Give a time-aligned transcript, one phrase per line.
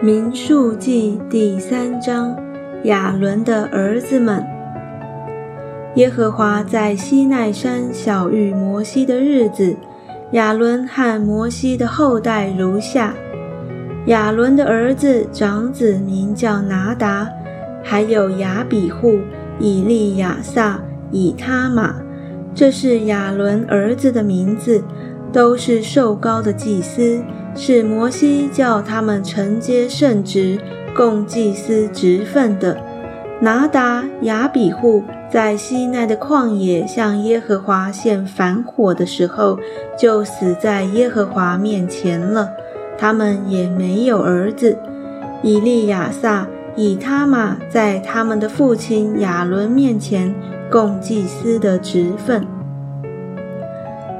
[0.00, 2.36] 民数记第三章，
[2.84, 4.46] 亚伦的儿子们。
[5.96, 9.76] 耶和华在西奈山小遇摩西的日子，
[10.32, 13.12] 亚伦和摩西的后代如下：
[14.06, 17.28] 亚伦的儿子长子名叫拿达，
[17.82, 19.18] 还有亚比户、
[19.58, 21.96] 以利亚撒、以他玛，
[22.54, 24.80] 这是亚伦儿子的名字，
[25.32, 27.22] 都是受高的祭司。
[27.54, 30.60] 是摩西叫他们承接圣职，
[30.94, 32.78] 供祭司职分的。
[33.40, 39.58] 拿达亚比户在西奈的旷野向耶和华献反火的时候，
[39.98, 42.50] 就死在耶和华面前了。
[42.96, 44.78] 他们也没有儿子。
[45.42, 50.32] 以利亚撒、以他玛在他们的父亲亚伦面前
[50.70, 52.46] 供祭司的职分。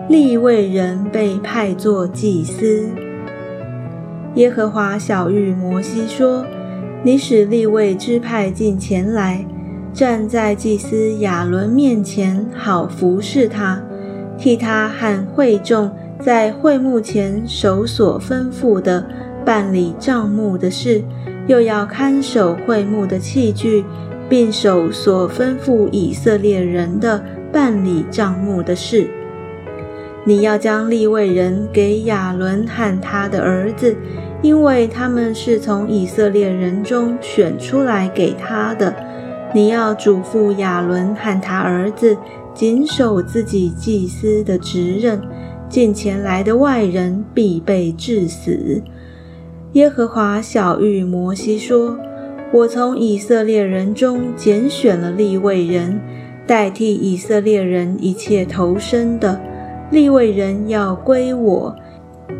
[0.08, 2.88] 利未人被派作祭司。
[4.36, 6.46] 耶和华小谕摩西说
[7.04, 9.44] ：“你使立位支派进前来，
[9.92, 13.82] 站在祭司亚伦面前，好服侍他，
[14.38, 19.06] 替他和会众在会幕前守所吩咐的
[19.44, 21.02] 办理账目的事，
[21.46, 23.84] 又要看守会幕的器具，
[24.26, 29.10] 并守所吩咐以色列人的办理账目的事。
[30.24, 33.96] 你要将立位人给亚伦和他的儿子。”
[34.40, 38.94] 因为他们是从以色列人中选出来给他的，
[39.52, 42.16] 你要嘱咐亚伦和他儿子
[42.54, 45.20] 谨守自己祭司的职任，
[45.68, 48.80] 近前来的外人必被致死。
[49.72, 51.98] 耶和华小谕摩西说
[52.54, 56.00] ：“我从以色列人中拣选了立位人，
[56.46, 59.40] 代替以色列人一切投生的
[59.90, 61.76] 立位人要归我。”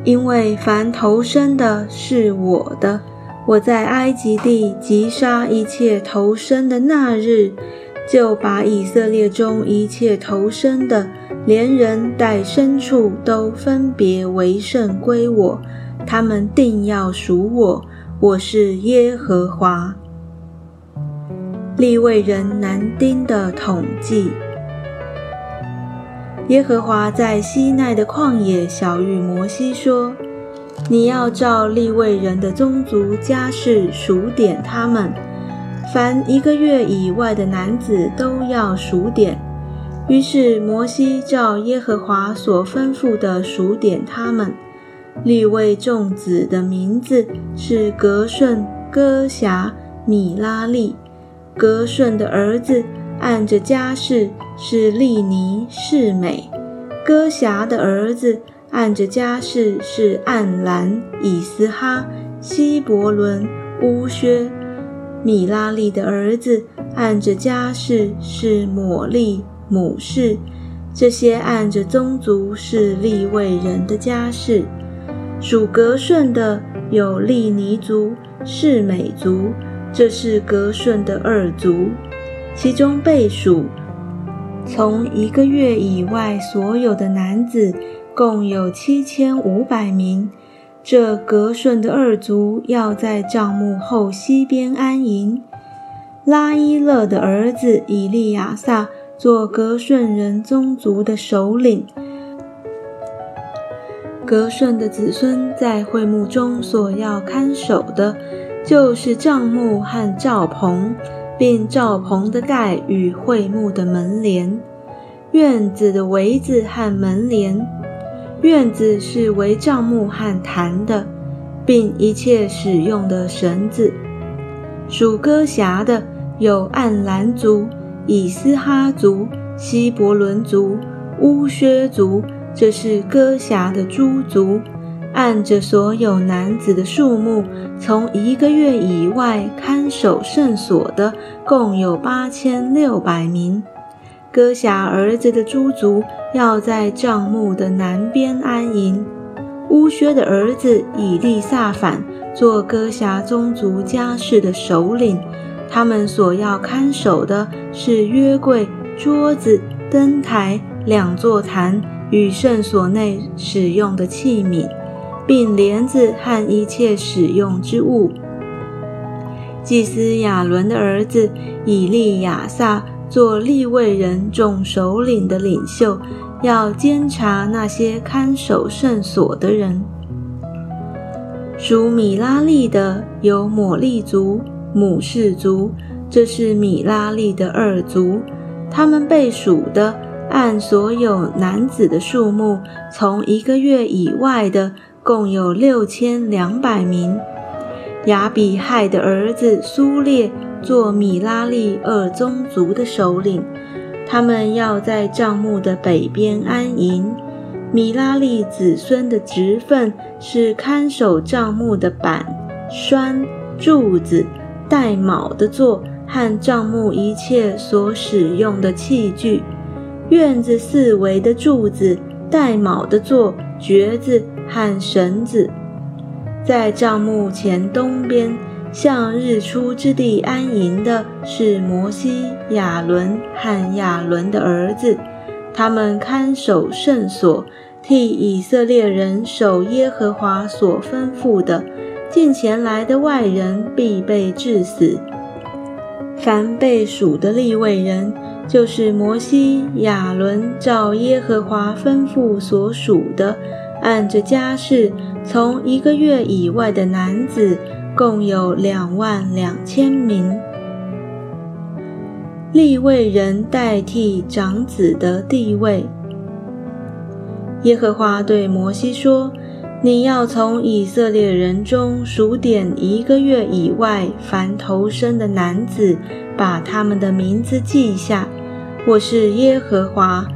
[0.05, 3.01] 因为凡投生的是我的，
[3.47, 7.53] 我在埃及地击杀一切投生的那日，
[8.07, 11.09] 就把以色列中一切投生的，
[11.47, 15.61] 连人带牲畜都分别为圣归我，
[16.07, 17.85] 他们定要属我。
[18.21, 19.95] 我是耶和华。
[21.79, 24.31] 利位人男丁的统计。
[26.49, 30.15] 耶和华在西奈的旷野小谕摩西说
[30.89, 35.13] ：“你要照立位人的宗族家世数点他们，
[35.93, 39.39] 凡一个月以外的男子都要数点。”
[40.09, 44.55] 于是摩西照耶和华所吩咐的数点他们。
[45.25, 47.27] 立位众子的名字
[47.57, 49.75] 是格顺、哥辖、
[50.07, 50.97] 米拉利。
[51.55, 52.83] 格顺的儿子。
[53.21, 54.31] 按着家世
[54.61, 56.51] 是利尼是美，
[57.07, 58.41] 哥辖的儿子
[58.73, 62.05] 按着家世是暗兰以斯哈
[62.41, 63.47] 希伯伦
[63.81, 64.51] 乌薛，
[65.23, 66.65] 米拉利的儿子
[66.97, 70.37] 按着家世是抹利母氏，
[70.93, 74.65] 这些按着宗族是利未人的家世。
[75.41, 78.13] 属格顺的有利尼族、
[78.45, 79.53] 是美族，
[79.93, 81.91] 这是格顺的二族。
[82.57, 83.67] 其中被属
[84.69, 87.75] 从一个月以外所有的男子
[88.15, 90.31] 共有七千五百名。
[90.83, 95.43] 这格顺的二族要在帐幕后西边安营。
[96.25, 101.87] 拉伊勒的儿子以利亚撒做格顺人宗族的首领。
[104.27, 108.17] 格顺的子孙在会幕中所要看守的，
[108.65, 110.93] 就是帐幕和帐篷。
[111.39, 114.61] 并罩棚的盖与会幕的门帘，
[115.31, 117.65] 院子的围子和门帘，
[118.43, 121.07] 院子是围帐幕和坛的，
[121.65, 123.93] 并一切使用的绳子。
[124.89, 126.03] 属歌辖的
[126.39, 127.67] 有暗兰族、
[128.07, 130.77] 以斯哈族、希伯伦族、
[131.21, 132.23] 乌薛族，
[132.55, 134.61] 这是歌辖的诸族。
[135.15, 137.45] 按着所有男子的数目，
[137.81, 141.13] 从一个月以外看守圣所的，
[141.45, 143.63] 共有八千六百名。
[144.31, 146.03] 哥辖儿子的诸族
[146.35, 149.05] 要在帐幕的南边安营。
[149.71, 152.03] 乌薛的儿子以利撒反
[152.35, 155.19] 做哥辖宗族家事的首领。
[155.71, 158.67] 他们所要看守的是约柜、
[158.97, 164.69] 桌子、灯台、两座坛与圣所内使用的器皿。
[165.29, 168.11] 并帘子和一切使用之物。
[169.63, 171.31] 祭司亚伦的儿子
[171.67, 176.01] 以利亚撒做立位人众首领的领袖，
[176.43, 179.85] 要监察那些看守圣所的人。
[181.59, 184.41] 属米拉利的有抹利族、
[184.73, 185.73] 母氏族，
[186.09, 188.21] 这是米拉利的二族。
[188.71, 189.95] 他们被数的，
[190.31, 192.61] 按所有男子的数目，
[192.93, 194.73] 从一个月以外的，
[195.09, 197.19] 共有六千两百名。
[198.05, 203.43] 亚比亥的儿子苏列做米拉利二宗族的首领，
[204.07, 207.17] 他们要在帐幕的北边安营。
[207.73, 209.91] 米拉利子孙的职分
[210.21, 212.27] 是看守帐幕的板、
[212.71, 213.25] 栓、
[213.59, 214.27] 柱子、
[214.69, 219.43] 带卯的座和帐幕一切所使用的器具。
[220.11, 221.99] 院子四围的柱子、
[222.31, 225.49] 带卯的座、橛子和绳子，
[226.45, 228.37] 在帐幕前东边
[228.73, 234.97] 向日出之地安营的是摩西、亚伦和亚伦的儿子。
[235.55, 237.45] 他们看守圣所，
[237.83, 241.65] 替以色列人守耶和华所吩咐的。
[242.11, 244.99] 近前来的外人必被致死。
[246.17, 248.13] 凡被数的立位人，
[248.47, 253.37] 就是摩西、亚伦照耶和华吩咐所属的，
[253.83, 254.93] 按着家世，
[255.25, 257.57] 从一个月以外的男子，
[257.97, 260.39] 共有两万两千名。
[262.53, 265.85] 立位人代替长子的地位。
[267.63, 269.33] 耶和华对摩西说
[269.83, 275.97] ：“你要从以色列人中数点一个月以外凡头生的男子，
[276.37, 278.27] 把他们的名字记下。
[278.87, 280.27] 我是耶和华，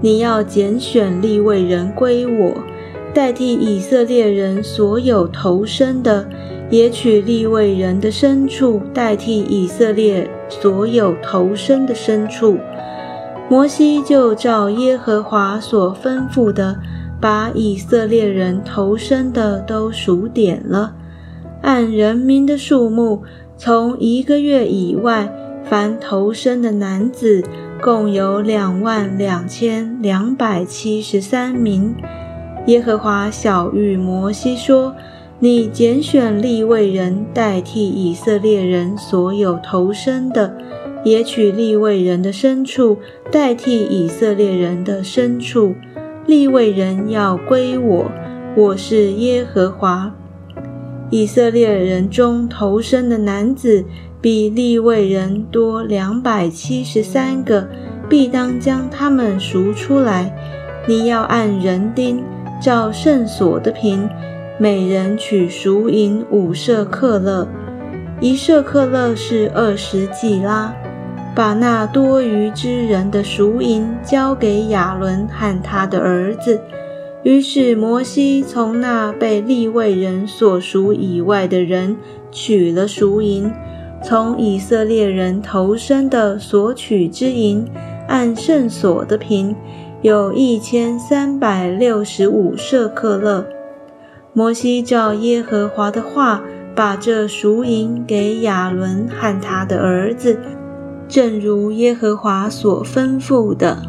[0.00, 2.54] 你要拣选立位人归我，
[3.16, 6.28] 代替以色列人所有投生的。”
[6.68, 12.58] 也取利未人的牲畜代替以色列所有投生的牲畜。
[13.48, 16.76] 摩西就照耶和华所吩咐的，
[17.20, 20.96] 把以色列人投生的都数点了，
[21.62, 23.22] 按人民的数目，
[23.56, 27.44] 从一个月以外，凡投生的男子
[27.80, 31.94] 共有两万两千两百七十三名。
[32.66, 34.94] 耶和华小谕摩西说。
[35.38, 40.56] 你拣选立位人代替以色列人所有投生的，
[41.04, 42.96] 也取立位人的牲畜
[43.30, 45.74] 代替以色列人的牲畜。
[46.24, 48.10] 立位人要归我，
[48.56, 50.10] 我是耶和华。
[51.10, 53.84] 以色列人中投生的男子
[54.22, 57.68] 比立位人多两百七十三个，
[58.08, 60.34] 必当将他们赎出来。
[60.88, 62.24] 你要按人丁
[62.60, 64.08] 照圣所的平。
[64.58, 67.46] 每人取赎银五舍克勒，
[68.20, 70.74] 一舍克勒是二十季拉。
[71.34, 76.58] 把那多余之人的赎银交给亚伦和他的儿子。
[77.24, 81.94] 于是摩西从那被立位人所赎以外的人
[82.32, 83.52] 取了赎银，
[84.02, 87.66] 从以色列人头生的所取之银，
[88.08, 89.54] 按圣所的平，
[90.06, 93.44] 有一千三百六十五舍克勒。
[94.32, 96.44] 摩西照耶和华的话，
[96.76, 100.38] 把这赎银给亚伦和他的儿子，
[101.08, 103.82] 正如耶和华所吩咐的。